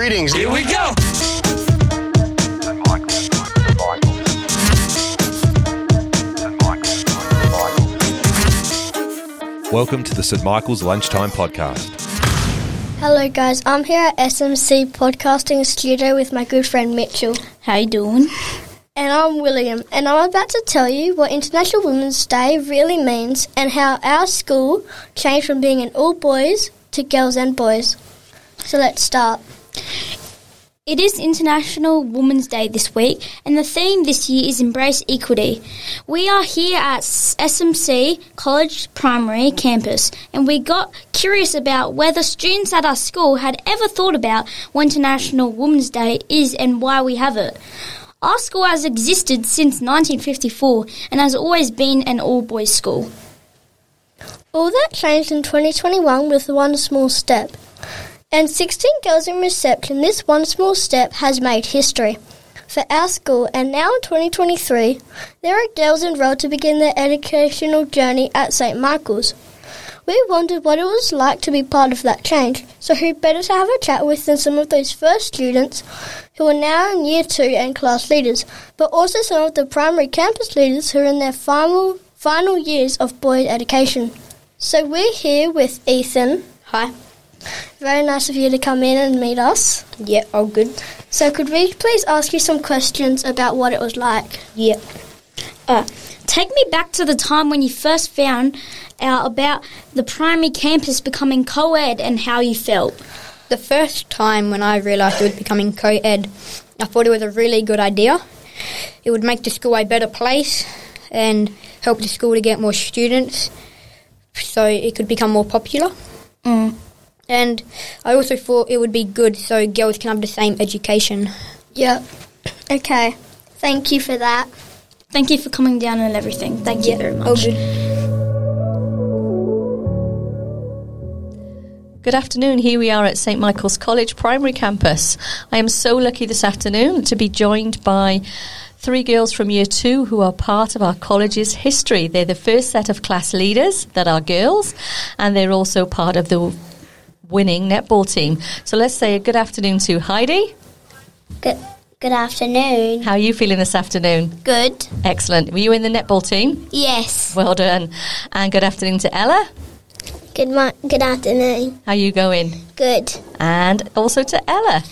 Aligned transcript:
Greetings. 0.00 0.32
Here 0.32 0.50
we 0.50 0.64
go. 0.64 0.94
Welcome 9.70 10.02
to 10.04 10.14
the 10.14 10.22
St. 10.22 10.42
Michael's 10.42 10.82
Lunchtime 10.82 11.28
Podcast. 11.28 11.90
Hello 13.00 13.28
guys, 13.28 13.60
I'm 13.66 13.84
here 13.84 14.00
at 14.00 14.16
SMC 14.16 14.86
Podcasting 14.86 15.66
Studio 15.66 16.14
with 16.14 16.32
my 16.32 16.44
good 16.44 16.66
friend 16.66 16.96
Mitchell. 16.96 17.34
How 17.60 17.76
you 17.76 17.86
doing? 17.86 18.28
And 18.96 19.12
I'm 19.12 19.42
William, 19.42 19.82
and 19.92 20.08
I'm 20.08 20.30
about 20.30 20.48
to 20.48 20.62
tell 20.66 20.88
you 20.88 21.14
what 21.14 21.30
International 21.30 21.84
Women's 21.84 22.24
Day 22.24 22.56
really 22.56 22.96
means 22.96 23.48
and 23.54 23.70
how 23.70 23.98
our 24.02 24.26
school 24.26 24.82
changed 25.14 25.46
from 25.46 25.60
being 25.60 25.82
an 25.82 25.90
all 25.94 26.14
boys 26.14 26.70
to 26.92 27.02
girls 27.02 27.36
and 27.36 27.54
boys. 27.54 27.98
So 28.64 28.78
let's 28.78 29.02
start. 29.02 29.42
It 30.86 30.98
is 30.98 31.20
International 31.20 32.02
Women's 32.02 32.48
Day 32.48 32.66
this 32.66 32.94
week, 32.96 33.22
and 33.44 33.56
the 33.56 33.62
theme 33.62 34.02
this 34.02 34.28
year 34.28 34.48
is 34.48 34.60
Embrace 34.60 35.04
Equity. 35.08 35.62
We 36.08 36.28
are 36.28 36.42
here 36.42 36.78
at 36.78 37.02
SMC 37.02 38.20
College 38.34 38.92
Primary 38.94 39.52
Campus, 39.52 40.10
and 40.32 40.48
we 40.48 40.58
got 40.58 40.92
curious 41.12 41.54
about 41.54 41.94
whether 41.94 42.24
students 42.24 42.72
at 42.72 42.84
our 42.84 42.96
school 42.96 43.36
had 43.36 43.62
ever 43.66 43.86
thought 43.86 44.16
about 44.16 44.48
what 44.72 44.82
International 44.82 45.52
Women's 45.52 45.90
Day 45.90 46.18
is 46.28 46.54
and 46.54 46.82
why 46.82 47.02
we 47.02 47.14
have 47.16 47.36
it. 47.36 47.56
Our 48.20 48.38
school 48.38 48.64
has 48.64 48.84
existed 48.84 49.46
since 49.46 49.80
1954 49.80 50.86
and 51.12 51.20
has 51.20 51.36
always 51.36 51.70
been 51.70 52.02
an 52.02 52.18
all 52.18 52.42
boys 52.42 52.74
school. 52.74 53.12
All 54.52 54.70
that 54.70 54.88
changed 54.92 55.30
in 55.30 55.44
2021 55.44 56.28
with 56.28 56.48
one 56.48 56.76
small 56.76 57.08
step. 57.08 57.52
And 58.32 58.48
16 58.48 58.88
girls 59.02 59.26
in 59.26 59.40
reception, 59.40 60.00
this 60.00 60.24
one 60.24 60.44
small 60.44 60.76
step 60.76 61.14
has 61.14 61.40
made 61.40 61.66
history 61.66 62.16
for 62.68 62.84
our 62.88 63.08
school. 63.08 63.48
And 63.52 63.72
now 63.72 63.92
in 63.92 64.00
2023, 64.02 65.00
there 65.42 65.56
are 65.56 65.74
girls 65.74 66.04
enrolled 66.04 66.38
to 66.38 66.48
begin 66.48 66.78
their 66.78 66.92
educational 66.96 67.86
journey 67.86 68.30
at 68.32 68.52
St. 68.52 68.78
Michael's. 68.78 69.34
We 70.06 70.24
wondered 70.28 70.62
what 70.62 70.78
it 70.78 70.84
was 70.84 71.12
like 71.12 71.40
to 71.40 71.50
be 71.50 71.64
part 71.64 71.90
of 71.90 72.02
that 72.02 72.22
change, 72.22 72.64
so 72.78 72.94
who 72.94 73.14
better 73.14 73.42
to 73.42 73.52
have 73.52 73.68
a 73.68 73.78
chat 73.80 74.06
with 74.06 74.24
than 74.26 74.36
some 74.36 74.58
of 74.58 74.68
those 74.68 74.92
first 74.92 75.26
students 75.26 75.82
who 76.36 76.46
are 76.46 76.54
now 76.54 76.92
in 76.92 77.04
year 77.04 77.24
two 77.24 77.42
and 77.42 77.74
class 77.74 78.08
leaders, 78.10 78.44
but 78.76 78.90
also 78.92 79.22
some 79.22 79.42
of 79.42 79.56
the 79.56 79.66
primary 79.66 80.06
campus 80.06 80.54
leaders 80.54 80.92
who 80.92 81.00
are 81.00 81.04
in 81.04 81.18
their 81.18 81.32
final, 81.32 81.98
final 82.14 82.56
years 82.56 82.96
of 82.98 83.20
boys 83.20 83.48
education. 83.48 84.12
So 84.56 84.86
we're 84.86 85.12
here 85.14 85.50
with 85.50 85.80
Ethan. 85.88 86.44
Hi. 86.66 86.92
Very 87.78 88.02
nice 88.02 88.28
of 88.28 88.36
you 88.36 88.50
to 88.50 88.58
come 88.58 88.82
in 88.82 88.98
and 88.98 89.20
meet 89.20 89.38
us. 89.38 89.84
Yeah, 89.98 90.24
all 90.34 90.46
good. 90.46 90.82
So 91.10 91.30
could 91.30 91.48
we 91.48 91.72
please 91.74 92.04
ask 92.04 92.32
you 92.32 92.38
some 92.38 92.62
questions 92.62 93.24
about 93.24 93.56
what 93.56 93.72
it 93.72 93.80
was 93.80 93.96
like? 93.96 94.40
Yeah. 94.54 94.80
Uh, 95.66 95.84
take 96.26 96.48
me 96.54 96.64
back 96.70 96.92
to 96.92 97.04
the 97.04 97.14
time 97.14 97.50
when 97.50 97.62
you 97.62 97.68
first 97.68 98.10
found 98.10 98.56
out 99.00 99.26
about 99.26 99.64
the 99.94 100.02
primary 100.02 100.50
campus 100.50 101.00
becoming 101.00 101.44
co 101.44 101.74
ed 101.74 102.00
and 102.00 102.20
how 102.20 102.40
you 102.40 102.54
felt. 102.54 102.96
The 103.48 103.56
first 103.56 104.10
time 104.10 104.50
when 104.50 104.62
I 104.62 104.76
realised 104.76 105.20
it 105.20 105.24
was 105.24 105.36
becoming 105.36 105.72
co 105.72 105.88
ed, 105.88 106.28
I 106.78 106.84
thought 106.84 107.06
it 107.06 107.10
was 107.10 107.22
a 107.22 107.30
really 107.30 107.62
good 107.62 107.80
idea. 107.80 108.20
It 109.04 109.10
would 109.10 109.24
make 109.24 109.42
the 109.42 109.50
school 109.50 109.76
a 109.76 109.84
better 109.84 110.06
place 110.06 110.66
and 111.10 111.50
help 111.80 111.98
the 111.98 112.08
school 112.08 112.34
to 112.34 112.40
get 112.40 112.60
more 112.60 112.72
students 112.72 113.50
so 114.34 114.66
it 114.66 114.94
could 114.94 115.08
become 115.08 115.30
more 115.30 115.44
popular. 115.44 115.90
Mm. 116.44 116.74
And 117.30 117.62
I 118.04 118.14
also 118.14 118.36
thought 118.36 118.68
it 118.68 118.78
would 118.78 118.90
be 118.90 119.04
good 119.04 119.36
so 119.36 119.64
girls 119.64 119.98
can 119.98 120.10
have 120.10 120.20
the 120.20 120.26
same 120.26 120.56
education. 120.60 121.30
Yep. 121.74 122.02
Okay. 122.70 123.14
Thank 123.60 123.92
you 123.92 124.00
for 124.00 124.18
that. 124.18 124.48
Thank 125.12 125.30
you 125.30 125.38
for 125.38 125.48
coming 125.48 125.78
down 125.78 126.00
and 126.00 126.16
everything. 126.16 126.56
Thank 126.64 126.86
you 126.86 126.96
very 126.96 127.14
much. 127.14 127.28
Oh, 127.28 127.36
good. 127.36 127.54
Good 132.02 132.14
afternoon. 132.14 132.58
Here 132.58 132.78
we 132.80 132.90
are 132.90 133.04
at 133.04 133.18
St 133.18 133.38
Michael's 133.38 133.78
College 133.78 134.16
Primary 134.16 134.52
Campus. 134.52 135.16
I 135.52 135.58
am 135.58 135.68
so 135.68 135.96
lucky 135.96 136.26
this 136.26 136.42
afternoon 136.42 137.02
to 137.04 137.14
be 137.14 137.28
joined 137.28 137.84
by 137.84 138.22
three 138.78 139.04
girls 139.04 139.32
from 139.32 139.50
year 139.50 139.66
two 139.66 140.06
who 140.06 140.20
are 140.20 140.32
part 140.32 140.74
of 140.74 140.82
our 140.82 140.94
college's 140.94 141.52
history. 141.54 142.08
They're 142.08 142.24
the 142.24 142.34
first 142.34 142.70
set 142.70 142.88
of 142.88 143.02
class 143.02 143.34
leaders 143.34 143.84
that 143.92 144.08
are 144.08 144.20
girls, 144.20 144.74
and 145.18 145.36
they're 145.36 145.52
also 145.52 145.86
part 145.86 146.16
of 146.16 146.28
the 146.28 146.52
winning 147.30 147.68
netball 147.68 148.10
team. 148.10 148.38
So 148.64 148.76
let's 148.76 148.94
say 148.94 149.14
a 149.14 149.18
good 149.18 149.36
afternoon 149.36 149.78
to 149.80 149.98
Heidi. 150.00 150.54
Good, 151.40 151.56
good 152.00 152.12
afternoon. 152.12 153.02
How 153.02 153.12
are 153.12 153.18
you 153.18 153.32
feeling 153.32 153.58
this 153.58 153.74
afternoon? 153.74 154.28
Good. 154.44 154.86
Excellent. 155.04 155.52
Were 155.52 155.58
you 155.58 155.72
in 155.72 155.82
the 155.82 155.88
netball 155.88 156.26
team? 156.26 156.68
Yes. 156.70 157.34
Well 157.36 157.54
done. 157.54 157.90
And 158.32 158.50
good 158.52 158.64
afternoon 158.64 158.98
to 159.00 159.14
Ella. 159.14 159.48
Good 160.34 160.48
mo- 160.48 160.72
Good 160.86 161.02
afternoon. 161.02 161.80
How 161.86 161.92
are 161.92 161.96
you 161.96 162.12
going? 162.12 162.54
Good. 162.76 163.14
And 163.38 163.88
also 163.96 164.22
to 164.22 164.50
Ella. 164.50 164.82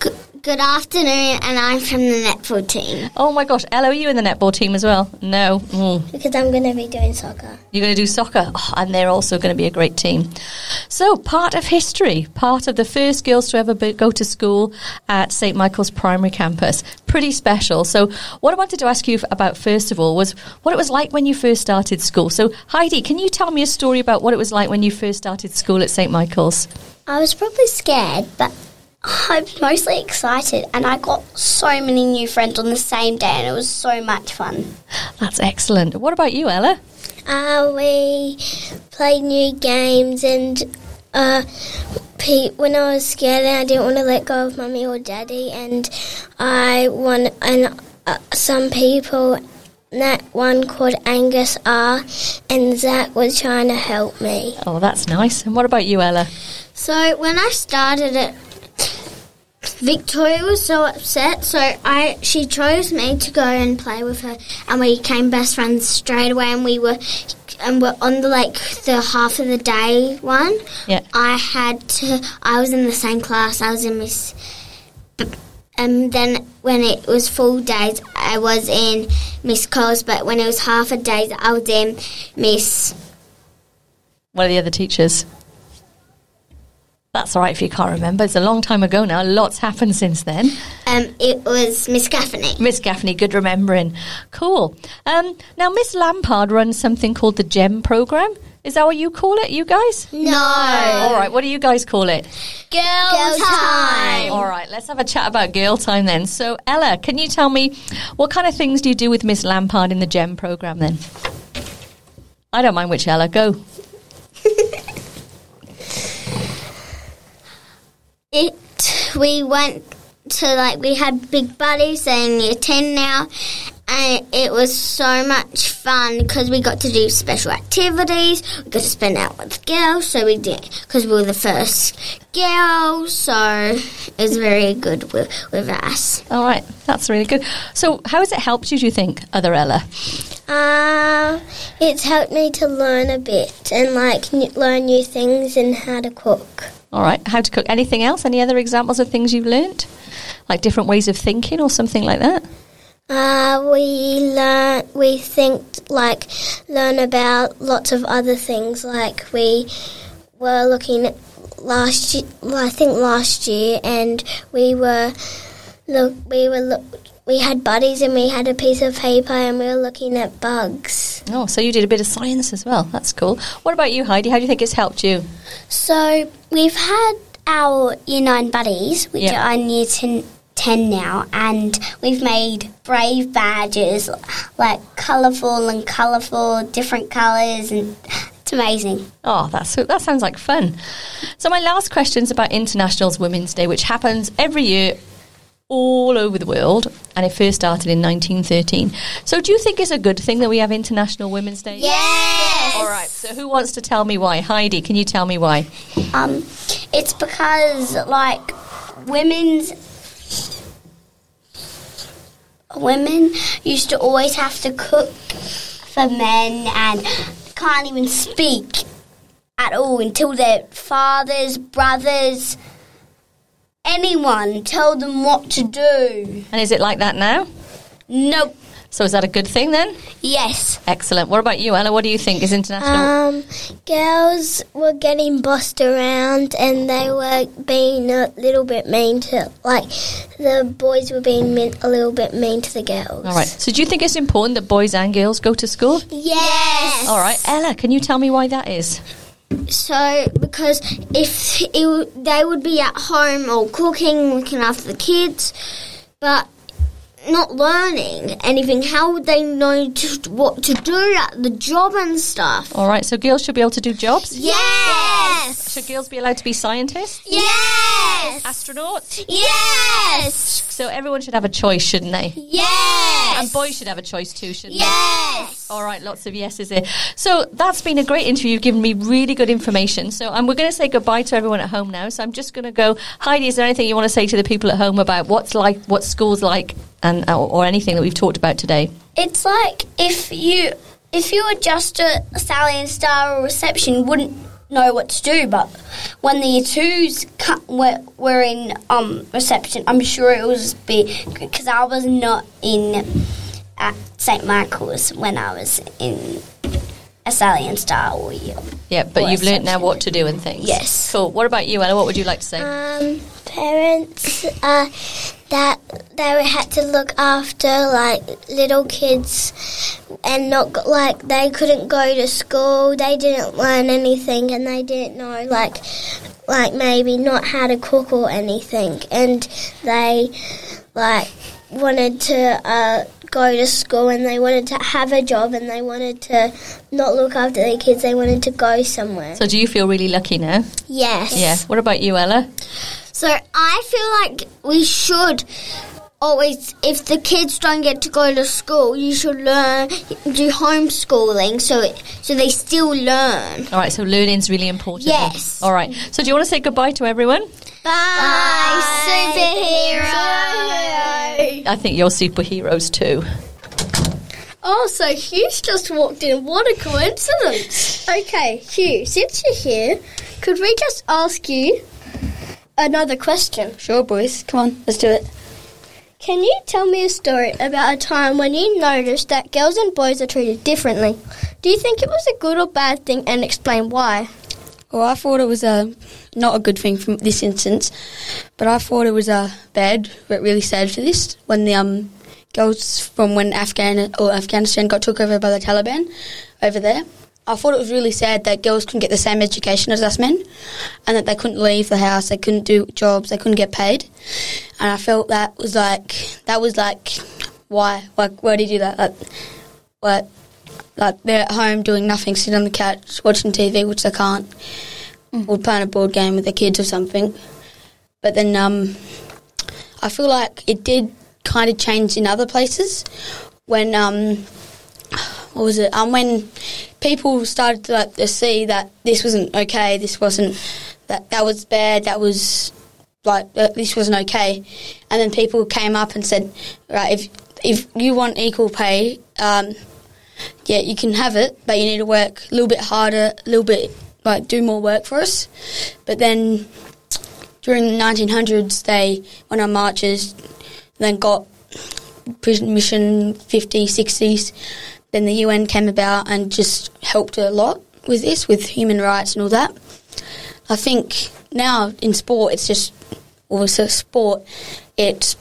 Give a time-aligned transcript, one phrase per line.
[0.00, 0.16] Good.
[0.42, 4.16] Good afternoon, and I'm from the netball team Oh my gosh, Ella, are you in
[4.16, 5.10] the netball team as well?
[5.20, 5.58] No.
[5.58, 6.10] Mm.
[6.12, 7.58] because I'm going to be doing soccer.
[7.72, 10.30] You're going to do soccer, oh, and they're also going to be a great team.
[10.88, 14.72] So, part of history, part of the first girls to ever be, go to school
[15.10, 16.84] at St Michael's Primary Campus.
[17.06, 17.84] Pretty special.
[17.84, 18.06] So,
[18.40, 21.12] what I wanted to ask you about first of all was what it was like
[21.12, 22.30] when you first started school.
[22.30, 24.90] So, Heidi, can you tell me a story about what it was like when you
[24.90, 26.66] first started school at St Michael's?
[27.06, 28.52] I was probably scared, but
[29.02, 33.46] I'm mostly excited, and I got so many new friends on the same day, and
[33.46, 34.74] it was so much fun.
[35.18, 35.94] That's excellent.
[35.94, 36.78] What about you, Ella?
[37.26, 38.36] Uh, we
[38.90, 40.62] played new games, and
[41.14, 41.42] uh,
[42.18, 44.98] Pete, when I was scared, and I didn't want to let go of mummy or
[44.98, 45.88] daddy, and
[46.38, 49.38] I won, and uh, some people.
[49.92, 52.00] That one called Angus R,
[52.48, 54.54] and Zach was trying to help me.
[54.64, 55.44] Oh, that's nice.
[55.44, 56.26] And what about you, Ella?
[56.74, 58.32] So when I started it,
[59.80, 61.44] Victoria was so upset.
[61.44, 64.36] So I she chose me to go and play with her,
[64.68, 66.52] and we became best friends straight away.
[66.52, 66.98] And we were
[67.60, 68.54] and we're on the like
[68.84, 70.56] the half of the day one.
[70.86, 71.00] Yeah.
[71.14, 72.20] I had to.
[72.42, 73.60] I was in the same class.
[73.62, 74.34] I was in Miss.
[75.76, 79.08] And then when it was full days, I was in
[79.42, 80.02] Miss Coles.
[80.02, 81.96] But when it was half a days, I was in
[82.36, 82.94] Miss.
[84.32, 85.24] What are the other teachers?
[87.12, 88.22] That's all right if you can't remember.
[88.22, 89.24] It's a long time ago now.
[89.24, 90.48] Lots happened since then.
[90.86, 92.54] Um, it was Miss Gaffney.
[92.60, 93.96] Miss Gaffney, good remembering.
[94.30, 94.76] Cool.
[95.06, 98.32] Um, now, Miss Lampard runs something called the GEM program.
[98.62, 100.06] Is that what you call it, you guys?
[100.12, 100.36] No.
[100.36, 102.28] All right, what do you guys call it?
[102.70, 104.30] Girl, time.
[104.30, 106.26] All right, let's have a chat about girl time then.
[106.26, 107.74] So, Ella, can you tell me
[108.16, 110.98] what kind of things do you do with Miss Lampard in the GEM program then?
[112.52, 113.26] I don't mind which Ella.
[113.28, 113.56] Go.
[118.32, 118.54] It.
[119.18, 119.82] We went
[120.28, 123.26] to like we had big buddies in year ten now,
[123.88, 128.44] and it was so much fun because we got to do special activities.
[128.58, 131.98] We got to spend out with girls, so we did because we were the first
[132.32, 133.12] girls.
[133.12, 136.22] So it was very good with with us.
[136.30, 137.42] All right, that's really good.
[137.74, 138.78] So, how has it helped you?
[138.78, 139.82] Do you think, other Ella?
[140.46, 141.40] Uh,
[141.80, 146.00] it's helped me to learn a bit and like n- learn new things and how
[146.00, 146.70] to cook.
[146.92, 147.66] All right, how to cook?
[147.68, 148.24] Anything else?
[148.24, 149.86] Any other examples of things you've learnt,
[150.48, 152.44] like different ways of thinking or something like that?
[153.08, 156.26] Uh, we learn, we think like
[156.68, 158.84] learn about lots of other things.
[158.84, 159.68] Like we
[160.38, 161.16] were looking at
[161.58, 165.12] last year, well, I think last year, and we were
[165.86, 166.82] look, we were look,
[167.26, 170.40] we had buddies and we had a piece of paper and we were looking at
[170.40, 171.22] bugs.
[171.30, 172.84] Oh, so you did a bit of science as well.
[172.84, 173.36] That's cool.
[173.62, 174.30] What about you, Heidi?
[174.30, 175.22] How do you think it's helped you?
[175.68, 177.12] So we've had
[177.46, 179.46] our year nine buddies, which Yeah.
[179.48, 180.24] are in year 10,
[180.54, 184.10] 10 now, and we've made brave badges,
[184.58, 187.96] like colourful and colourful, different colours, and
[188.42, 189.10] it's amazing.
[189.24, 190.76] Oh, that's that sounds like fun.
[191.38, 194.96] So my last question is about International Women's Day, which happens every year
[195.70, 198.92] all over the world, and it first started in 1913.
[199.24, 201.78] So, do you think it's a good thing that we have International Women's Day?
[201.78, 202.74] Yes.
[202.76, 203.08] All right.
[203.08, 204.40] So, who wants to tell me why?
[204.40, 205.66] Heidi, can you tell me why?
[206.12, 206.44] Um,
[206.92, 208.52] it's because, like,
[209.06, 209.72] women's.
[212.76, 213.32] Women
[213.64, 217.04] used to always have to cook for men and
[217.56, 218.84] can't even speak
[219.58, 222.56] at all until their fathers, brothers,
[223.84, 226.44] anyone tell them what to do.
[226.52, 227.46] And is it like that now?
[228.08, 228.56] Nope.
[228.92, 229.94] So, is that a good thing then?
[230.20, 230.80] Yes.
[230.88, 231.28] Excellent.
[231.28, 231.92] What about you, Ella?
[231.92, 232.96] What do you think is International?
[232.96, 233.44] Um,
[233.86, 239.88] girls were getting bossed around and they were being a little bit mean to, like,
[240.38, 243.24] the boys were being mean, a little bit mean to the girls.
[243.24, 243.46] All right.
[243.46, 246.02] So, do you think it's important that boys and girls go to school?
[246.10, 247.06] Yes.
[247.08, 247.38] All right.
[247.46, 249.00] Ella, can you tell me why that is?
[249.68, 250.80] So, because
[251.14, 255.52] if it, they would be at home or cooking, looking after the kids,
[256.20, 256.48] but
[257.28, 262.18] not learning anything, how would they know to, what to do at the job and
[262.18, 262.74] stuff?
[262.76, 263.04] All right.
[263.04, 264.36] So, girls should be able to do jobs.
[264.38, 265.72] Yes.
[265.72, 268.42] Should girls be allowed to be scientists, Yes.
[268.42, 269.24] astronauts?
[269.28, 270.64] Yes.
[270.70, 272.32] So everyone should have a choice, shouldn't they?
[272.36, 273.36] Yes.
[273.42, 274.84] And boys should have a choice too, shouldn't they?
[274.84, 275.50] Yes.
[275.54, 275.59] they?
[275.70, 276.82] All right, lots of yeses there.
[277.14, 278.50] So that's been a great interview.
[278.50, 280.10] You've given me really good information.
[280.10, 282.08] So um, we're going to say goodbye to everyone at home now.
[282.08, 282.96] So I'm just going to go.
[283.20, 285.54] Heidi, is there anything you want to say to the people at home about what's
[285.54, 286.74] like, what school's like,
[287.04, 288.90] and or, or anything that we've talked about today?
[289.16, 290.72] It's like if you
[291.12, 294.36] if you were just a Sally and Star or reception, wouldn't
[294.70, 295.46] know what to do.
[295.46, 295.68] But
[296.20, 301.24] when the year twos cu- were, were in um, reception, I'm sure it was be
[301.38, 303.04] because I was not in
[303.80, 306.40] at St Michael's when I was in
[307.26, 308.56] a Sally and Star all year.
[308.88, 310.68] Yeah, but Or you've learnt now what to do and things.
[310.68, 311.10] Yes.
[311.10, 311.32] Cool.
[311.32, 311.96] What about you, Ella?
[311.96, 312.60] What would you like to say?
[312.60, 314.88] Um, parents uh,
[315.48, 315.80] that
[316.16, 319.52] they had to look after like little kids
[320.22, 322.94] and not like they couldn't go to school.
[322.96, 325.76] They didn't learn anything and they didn't know like
[326.46, 329.00] like maybe not how to cook or anything.
[329.10, 329.42] And
[329.82, 330.30] they
[330.94, 331.30] like
[331.70, 335.82] wanted to uh, go to school and they wanted to have a job and they
[335.82, 336.52] wanted to
[336.90, 338.02] not look after their kids.
[338.02, 339.36] They wanted to go somewhere.
[339.36, 340.64] so do you feel really lucky now?
[340.88, 341.36] yes.
[341.36, 341.56] Yeah.
[341.68, 342.48] What about you, Ella?
[343.12, 345.44] So I feel like we should
[346.22, 351.58] always, if the kids don't get to go to school, you should learn do homeschooling
[351.58, 353.66] so it, so they still learn.
[353.72, 353.90] All right.
[353.90, 355.08] So learning's really important.
[355.08, 355.62] Yes.
[355.62, 355.90] All right.
[356.10, 357.48] So do you want to say goodbye to everyone?
[357.82, 360.12] Bye, superhero.
[361.66, 363.22] I think you're superheroes too.
[364.62, 366.44] Oh, so Hugh's just walked in.
[366.44, 368.06] What a coincidence.
[368.06, 369.98] Okay, Hugh, since you're here,
[370.42, 371.80] could we just ask you
[372.76, 373.74] another question?
[373.78, 374.42] Sure, boys.
[374.42, 375.26] Come on, let's do it.
[376.20, 379.94] Can you tell me a story about a time when you noticed that girls and
[379.94, 381.16] boys are treated differently?
[381.62, 384.28] Do you think it was a good or bad thing and explain why?
[384.92, 385.94] Well, I thought it was a
[386.36, 387.90] not a good thing from this instance,
[388.58, 392.10] but I thought it was a bad, but really sad for this when the um
[392.52, 396.06] girls from when Afghan or Afghanistan got took over by the Taliban
[396.60, 397.02] over there.
[397.50, 400.20] I thought it was really sad that girls couldn't get the same education as us
[400.20, 400.40] men,
[401.06, 404.04] and that they couldn't leave the house, they couldn't do jobs, they couldn't get paid,
[404.78, 406.14] and I felt that was like
[406.46, 407.08] that was like
[407.66, 408.98] why like why did you do that?
[408.98, 409.14] Like
[410.00, 410.24] like
[410.96, 414.46] like they're at home doing nothing, sitting on the couch watching TV, which they can't,
[415.48, 417.34] or playing a board game with their kids or something.
[418.22, 418.94] But then um,
[420.02, 423.04] I feel like it did kind of change in other places
[423.66, 424.44] when um,
[425.60, 425.92] what was it?
[425.92, 426.48] Um, when
[427.02, 430.56] people started to, like, to see that this wasn't okay, this wasn't
[431.08, 432.72] that that was bad, that was
[433.26, 434.64] like uh, this wasn't okay,
[435.10, 436.50] and then people came up and said,
[436.88, 437.28] right, if
[437.62, 439.74] if you want equal pay, um,
[440.64, 443.50] yeah, you can have it, but you need to work a little bit harder, a
[443.50, 443.90] little bit
[444.24, 445.46] like do more work for us.
[446.06, 446.66] But then
[447.60, 450.34] during the 1900s, they went on marches,
[450.96, 451.46] then got
[452.40, 454.52] prison mission 50s, 60s.
[455.12, 459.34] Then the UN came about and just helped a lot with this, with human rights
[459.34, 459.76] and all that.
[460.68, 462.92] I think now in sport, it's just,
[463.48, 464.42] or it's a sport,
[464.96, 465.36] it's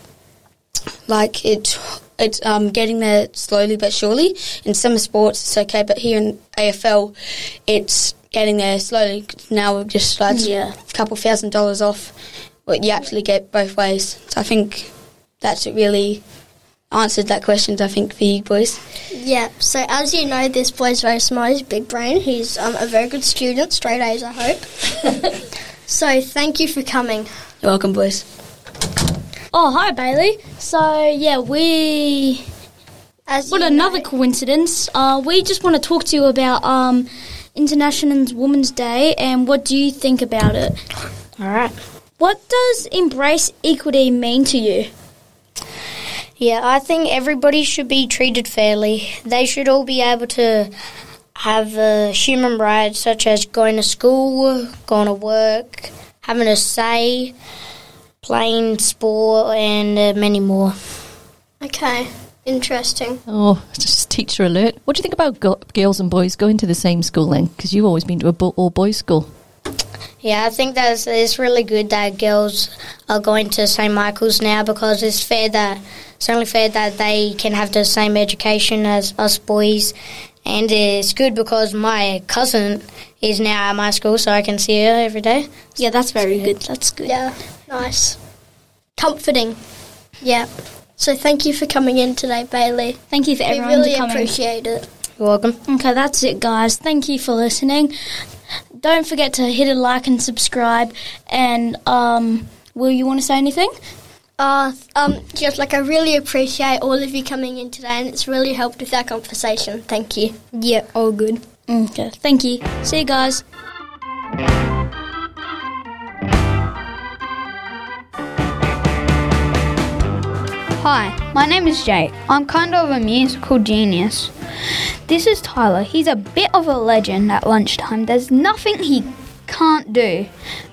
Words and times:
like 1.08 1.46
it 1.46 1.78
it's 2.18 2.44
um, 2.46 2.70
getting 2.70 3.00
there 3.00 3.28
slowly 3.34 3.78
but 3.78 3.94
surely. 3.94 4.36
In 4.66 4.74
some 4.74 4.98
sports, 4.98 5.42
it's 5.42 5.58
okay, 5.58 5.84
but 5.84 5.98
here 6.00 6.18
in 6.18 6.38
AFL, 6.58 7.16
it's 7.66 8.14
getting 8.32 8.58
there 8.58 8.80
slowly. 8.80 9.26
Now 9.50 9.76
we're 9.76 9.84
just 9.86 10.20
like 10.20 10.36
Yeah. 10.40 10.74
a 10.74 10.94
couple 10.94 11.16
thousand 11.16 11.52
dollars 11.52 11.82
off 11.82 12.12
what 12.66 12.84
you 12.84 12.92
actually 12.92 13.22
get 13.22 13.52
both 13.52 13.78
ways. 13.78 14.20
So 14.28 14.42
I 14.42 14.44
think 14.44 14.92
that's 15.40 15.66
really 15.66 16.22
answered 16.92 17.28
that 17.28 17.44
question. 17.44 17.80
I 17.82 17.88
think 17.88 18.14
for 18.16 18.24
you 18.24 18.42
boys. 18.44 18.80
Yeah, 19.14 19.50
so 19.60 19.86
as 19.88 20.14
you 20.14 20.26
know, 20.26 20.48
this 20.48 20.72
boy's 20.72 21.02
very 21.02 21.20
smart. 21.20 21.52
He's 21.52 21.62
big 21.62 21.88
brain. 21.88 22.22
He's 22.22 22.58
um, 22.58 22.76
a 22.76 22.88
very 22.88 23.08
good 23.08 23.24
student, 23.24 23.74
straight 23.74 24.02
A's, 24.02 24.24
I 24.24 24.32
hope. 24.32 24.60
so 25.86 26.22
thank 26.22 26.60
you 26.60 26.68
for 26.68 26.82
coming. 26.84 27.26
You're 27.62 27.72
welcome, 27.72 27.94
boys. 27.94 28.26
Oh, 29.54 29.72
hi, 29.72 29.92
Bailey. 29.92 30.38
So, 30.60 31.10
yeah, 31.12 31.40
we. 31.40 32.44
As 33.28 33.52
What 33.52 33.62
another 33.62 34.00
know- 34.00 34.04
coincidence. 34.04 34.90
Uh, 34.94 35.22
we 35.24 35.44
just 35.44 35.64
want 35.64 35.76
to 35.76 35.82
talk 35.82 36.04
to 36.06 36.16
you 36.16 36.26
about 36.26 36.64
um, 36.64 37.08
International 37.56 38.26
Women's 38.36 38.72
Day 38.72 39.14
and 39.16 39.48
what 39.48 39.66
do 39.66 39.78
you 39.78 39.92
think 39.92 40.22
about 40.24 40.56
it? 40.56 40.72
All 41.40 41.48
right. 41.48 41.72
What 42.18 42.42
does 42.50 42.88
embrace 42.88 43.52
equity 43.64 44.10
mean 44.12 44.44
to 44.46 44.58
you? 44.58 44.90
Yeah, 46.40 46.62
I 46.64 46.80
think 46.80 47.12
everybody 47.12 47.64
should 47.64 47.90
be 47.90 48.08
treated 48.08 48.48
fairly. 48.48 49.10
They 49.26 49.46
should 49.46 49.68
all 49.68 49.84
be 49.84 50.02
able 50.02 50.28
to 50.28 50.72
have 51.36 51.78
uh, 51.78 52.14
human 52.14 52.58
rights 52.58 53.00
such 53.00 53.28
as 53.28 53.46
going 53.46 53.76
to 53.76 53.84
school, 53.84 54.70
going 54.88 55.08
to 55.08 55.14
work, 55.14 55.90
having 56.22 56.48
a 56.48 56.56
say, 56.56 57.36
playing 58.22 58.80
sport, 58.80 59.58
and 59.58 60.00
uh, 60.00 60.18
many 60.18 60.40
more. 60.40 60.72
Okay, 61.62 62.08
interesting. 62.46 63.22
Oh, 63.28 63.62
it's 63.72 63.84
just 63.84 64.10
teacher 64.10 64.46
alert. 64.46 64.78
What 64.86 64.96
do 64.96 65.00
you 65.00 65.04
think 65.04 65.14
about 65.14 65.42
go- 65.42 65.60
girls 65.74 66.00
and 66.00 66.10
boys 66.10 66.38
going 66.38 66.58
to 66.60 66.66
the 66.66 66.74
same 66.74 67.04
school 67.04 67.28
then? 67.28 67.48
Because 67.48 67.74
you've 67.74 67.86
always 67.86 68.06
been 68.06 68.20
to 68.20 68.30
a 68.30 68.34
bo- 68.34 68.54
all 68.56 68.70
boys 68.70 68.96
school. 68.96 69.30
Yeah, 70.22 70.46
I 70.46 70.50
think 70.52 70.76
that 70.76 71.06
it's 71.06 71.38
really 71.38 71.64
good 71.64 71.90
that 71.90 72.18
girls 72.18 72.70
are 73.10 73.20
going 73.20 73.50
to 73.52 73.68
St 73.68 73.94
Michael's 73.94 74.42
now 74.42 74.64
because 74.64 75.04
it's 75.04 75.22
fair 75.22 75.50
that 75.50 75.80
it's 76.20 76.30
only 76.30 76.44
fair 76.46 76.68
that 76.68 76.98
they 76.98 77.34
can 77.38 77.54
have 77.54 77.72
the 77.72 77.86
same 77.86 78.18
education 78.18 78.86
as 78.86 79.14
us 79.18 79.38
boys, 79.38 79.94
and 80.46 80.70
it's 80.70 81.14
good 81.14 81.34
because 81.34 81.74
my 81.74 82.22
cousin 82.28 82.82
is 83.22 83.40
now 83.40 83.70
at 83.70 83.76
my 83.78 83.92
school, 83.92 84.18
so 84.18 84.30
I 84.30 84.42
can 84.42 84.60
see 84.60 84.84
her 84.84 84.96
every 84.96 85.22
day. 85.22 85.48
Yeah, 85.78 85.92
that's 85.92 86.12
very 86.12 86.40
good. 86.42 86.58
That's 86.64 86.92
good. 86.92 87.08
Yeah, 87.08 87.34
nice. 87.70 88.18
Comforting. 88.98 89.56
Yeah. 90.22 90.48
So 90.98 91.16
thank 91.16 91.46
you 91.46 91.54
for 91.54 91.66
coming 91.66 91.98
in 91.98 92.16
today, 92.16 92.44
Bailey. 92.52 92.92
Thank 93.10 93.30
you 93.30 93.38
for 93.38 93.44
We 93.44 93.52
everyone 93.52 93.70
really 93.80 93.96
coming. 93.96 94.12
appreciate 94.18 94.68
it. 94.68 94.90
You're 95.18 95.30
welcome. 95.30 95.56
Okay, 95.76 95.94
that's 95.94 96.22
it, 96.24 96.42
guys. 96.42 96.76
Thank 96.76 97.08
you 97.08 97.18
for 97.18 97.32
listening. 97.32 97.94
Don't 98.78 99.08
forget 99.08 99.32
to 99.36 99.44
hit 99.44 99.70
a 99.70 99.74
like 99.74 100.08
and 100.08 100.22
subscribe. 100.22 100.94
And 101.28 101.78
um, 101.88 102.50
will 102.76 102.92
you 102.92 103.06
want 103.06 103.22
to 103.22 103.26
say 103.26 103.38
anything? 103.38 103.70
Uh, 104.40 104.72
um, 104.96 105.20
just 105.36 105.58
like 105.58 105.74
I 105.74 105.80
really 105.80 106.16
appreciate 106.16 106.80
all 106.82 106.94
of 106.94 107.10
you 107.10 107.26
coming 107.26 107.58
in 107.58 107.70
today, 107.70 108.00
and 108.00 108.08
it's 108.08 108.26
really 108.26 108.54
helped 108.54 108.80
with 108.80 108.94
our 108.94 109.04
conversation. 109.04 109.82
Thank 109.82 110.16
you. 110.16 110.34
Yeah, 110.54 110.86
all 110.96 111.12
good. 111.12 111.42
Okay, 111.68 112.10
thank 112.10 112.46
you. 112.46 112.62
See 112.84 113.00
you 113.00 113.06
guys. 113.06 113.44
Hi, 120.82 121.32
my 121.36 121.46
name 121.46 121.68
is 121.68 121.84
Jake. 121.84 122.14
I'm 122.30 122.46
kind 122.46 122.74
of 122.74 122.92
a 122.92 123.00
musical 123.02 123.60
genius. 123.60 124.32
This 125.08 125.28
is 125.28 125.42
Tyler. 125.42 125.84
He's 125.84 126.08
a 126.08 126.16
bit 126.16 126.50
of 126.54 126.68
a 126.68 126.78
legend 126.78 127.30
at 127.30 127.46
lunchtime. 127.46 128.06
There's 128.06 128.32
nothing 128.32 128.80
he 128.80 129.04
can't 129.50 129.92
do. 129.92 130.28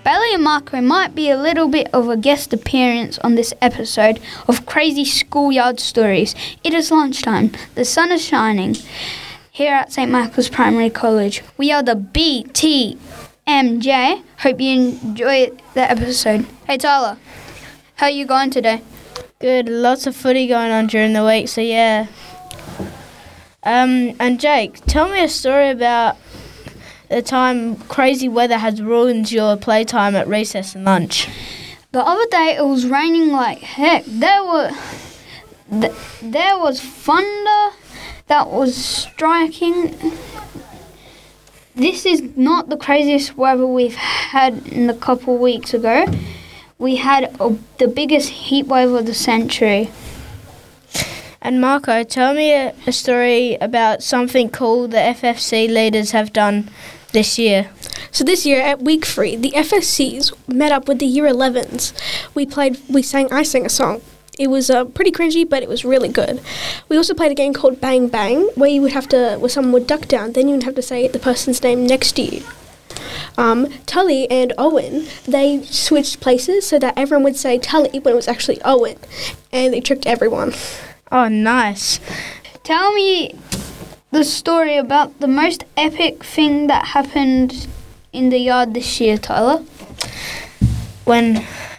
Bailey 0.05 0.35
and 0.35 0.45
Marko 0.45 0.81
might 0.81 1.15
be 1.15 1.31
a 1.31 1.37
little 1.41 1.69
bit 1.69 1.89
of 1.93 2.09
a 2.09 2.17
guest 2.17 2.53
appearance 2.53 3.19
on 3.21 3.35
this 3.35 3.53
episode 3.61 4.21
of 4.47 4.67
Crazy 4.67 5.05
Schoolyard 5.05 5.81
Stories. 5.81 6.35
It 6.63 6.73
is 6.75 6.91
lunchtime. 6.91 7.51
The 7.75 7.85
sun 7.85 8.13
is 8.13 8.25
shining. 8.25 8.77
Here 9.51 9.75
at 9.75 9.93
St. 9.93 10.11
Michael's 10.11 10.51
Primary 10.51 10.91
College, 10.91 11.43
we 11.57 11.73
are 11.73 11.83
the 11.83 11.95
BTMJ. 11.97 12.99
Hope 14.41 14.61
you 14.61 14.81
enjoy 14.81 15.51
the 15.73 15.91
episode. 15.91 16.45
Hey 16.67 16.77
Tyler, 16.77 17.17
how 17.97 18.09
you 18.09 18.27
going 18.27 18.51
today? 18.51 18.83
Good. 19.41 19.69
Lots 19.69 20.07
of 20.07 20.15
footy 20.15 20.47
going 20.47 20.71
on 20.71 20.87
during 20.87 21.15
the 21.15 21.25
week, 21.25 21.49
so 21.49 21.63
yeah. 21.63 22.07
Um, 23.63 24.15
and 24.21 24.39
Jake, 24.39 24.85
tell 24.87 25.09
me 25.09 25.25
a 25.25 25.29
story 25.29 25.71
about 25.71 26.17
the 27.09 27.23
time 27.23 27.77
crazy 27.77 28.29
weather 28.29 28.59
has 28.59 28.83
ruined 28.83 29.31
your 29.31 29.57
playtime 29.57 30.17
at 30.17 30.27
recess 30.27 30.75
and 30.75 30.85
lunch. 30.85 31.29
The 31.93 32.01
other 32.01 32.27
day 32.31 32.57
it 32.59 32.65
was 32.65 32.87
raining 32.87 33.31
like 33.31 33.59
heck. 33.59 34.05
There 34.07 34.45
were 34.45 34.71
th- 35.71 35.93
there 36.23 36.59
was 36.59 36.81
thunder 36.81 37.77
that 38.27 38.51
was 38.51 38.75
striking. 38.77 39.95
This 41.75 42.07
is 42.07 42.23
not 42.37 42.69
the 42.69 42.77
craziest 42.77 43.37
weather 43.37 43.67
we've 43.67 43.95
had 43.95 44.67
in 44.69 44.91
a 44.91 44.95
couple 44.95 45.37
weeks 45.39 45.75
ago. 45.75 46.07
We 46.79 46.97
had 46.97 47.35
a, 47.41 47.57
the 47.79 47.89
biggest 47.89 48.31
heat 48.31 48.67
wave 48.67 48.93
of 48.93 49.07
the 49.07 49.15
century. 49.15 49.91
And 51.41 51.61
Marko, 51.61 52.03
tell 52.03 52.35
me 52.35 52.53
a, 52.53 52.75
a 52.87 52.93
story 52.93 53.55
about 53.61 54.03
something 54.03 54.51
cool 54.51 54.89
the 54.89 54.97
FFC 54.97 55.69
leaders 55.69 56.11
have 56.11 56.33
done 56.33 56.69
this 57.17 57.39
year. 57.39 57.71
So 58.13 58.25
this 58.25 58.45
year 58.45 58.61
at 58.61 58.83
week 58.83 59.07
three, 59.07 59.37
the 59.37 59.53
FSCs 59.53 60.33
met 60.47 60.71
up 60.71 60.87
with 60.87 60.99
the 60.99 61.07
year 61.07 61.25
11s. 61.25 61.95
We 62.35 62.45
played, 62.45 62.79
we 62.91 63.03
sang, 63.03 63.33
I 63.33 63.43
sang 63.43 63.65
a 63.65 63.71
song. 63.71 64.03
It 64.39 64.49
was 64.49 64.69
uh, 64.69 64.85
pretty 64.85 65.13
cringy, 65.13 65.49
but 65.49 65.63
it 65.63 65.69
was 65.69 65.83
really 65.83 66.11
good. 66.11 66.43
We 66.91 66.99
also 66.99 67.15
played 67.15 67.33
a 67.33 67.35
game 67.35 67.55
called 67.55 67.81
Bang 67.81 68.09
Bang, 68.09 68.51
where 68.55 68.69
you 68.69 68.83
would 68.83 68.93
have 68.93 69.09
to, 69.09 69.39
where 69.39 69.49
someone 69.49 69.73
would 69.73 69.87
duck 69.87 70.09
down, 70.09 70.33
then 70.33 70.47
you 70.47 70.57
would 70.57 70.65
have 70.65 70.75
to 70.75 70.83
say 70.83 71.09
the 71.09 71.19
person's 71.19 71.63
name 71.63 71.87
next 71.87 72.13
to 72.17 72.23
you. 72.23 72.45
Um, 73.39 73.73
Tully 73.87 74.31
and 74.31 74.53
Owen, 74.59 75.07
they 75.27 75.63
switched 75.63 76.21
places 76.21 76.67
so 76.67 76.79
that 76.79 76.99
everyone 76.99 77.25
would 77.25 77.37
say 77.37 77.59
Tully 77.59 77.99
when 77.99 78.13
it 78.13 78.17
was 78.17 78.29
actually 78.29 78.61
Owen, 78.63 78.99
and 79.53 79.73
they 79.73 79.81
tricked 79.81 80.07
everyone. 80.07 80.53
Oh, 81.11 81.29
nice. 81.29 81.99
Tell 82.63 82.93
me 82.93 83.35
the 84.17 84.25
story 84.25 84.79
about 84.79 85.21
the 85.21 85.29
most 85.29 85.63
epic 85.77 86.25
thing 86.25 86.69
that 86.69 86.87
happened 86.87 87.69
in 88.15 88.31
the 88.31 88.39
yard 88.39 88.73
this 88.73 88.99
year, 88.99 89.19
Tyler. 89.19 89.59
When 91.05 91.35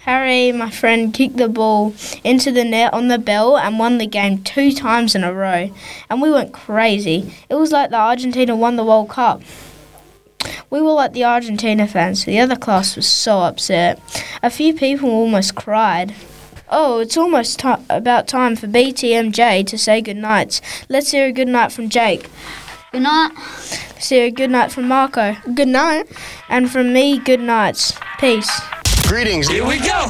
Harry, 0.06 0.52
my 0.52 0.70
friend, 0.70 1.12
kicked 1.12 1.38
the 1.38 1.50
ball 1.50 1.96
into 2.24 2.52
the 2.52 2.64
net 2.64 2.94
on 2.94 3.08
the 3.08 3.18
bell 3.18 3.58
and 3.58 3.80
won 3.80 3.98
the 3.98 4.06
game 4.06 4.44
two 4.44 4.72
times 4.72 5.16
in 5.16 5.24
a 5.24 5.34
row. 5.34 5.72
And 6.12 6.22
we 6.22 6.30
went 6.30 6.54
crazy. 6.54 7.34
It 7.50 7.56
was 7.56 7.72
like 7.72 7.90
the 7.90 7.98
Argentina 7.98 8.56
won 8.56 8.76
the 8.76 8.86
World 8.86 9.10
Cup. 9.10 9.42
We 10.70 10.80
were 10.80 10.94
like 10.94 11.14
the 11.14 11.24
Argentina 11.24 11.88
fans. 11.88 12.26
The 12.26 12.38
other 12.38 12.56
class 12.56 12.96
was 12.96 13.08
so 13.08 13.40
upset. 13.40 14.00
A 14.44 14.52
few 14.52 14.76
people 14.76 15.10
almost 15.10 15.56
cried. 15.56 16.14
Oh, 16.70 17.00
it's 17.00 17.16
almost 17.16 17.60
ti 17.60 17.74
about 17.90 18.28
time 18.28 18.56
for 18.56 18.68
BTMJ 18.68 19.66
to 19.68 19.78
say 19.78 20.02
goodnights. 20.02 20.62
Let's 20.90 21.12
hear 21.12 21.28
a 21.28 21.32
good 21.32 21.48
night 21.48 21.72
from 21.72 21.90
Jake. 21.90 22.30
Good 22.92 23.04
night. 23.04 23.32
Let's 23.36 24.10
hear 24.10 24.26
a 24.26 24.32
good 24.32 24.52
night 24.52 24.72
from 24.72 24.88
Marko. 24.88 25.36
Good 25.54 25.68
night. 25.68 26.08
And 26.50 26.70
from 26.70 26.94
me, 26.94 27.20
good 27.20 27.42
nights. 27.42 27.94
Peace. 28.20 28.50
Greetings. 29.08 29.48
Here 29.48 29.66
we 29.66 29.80
go. 29.80 30.08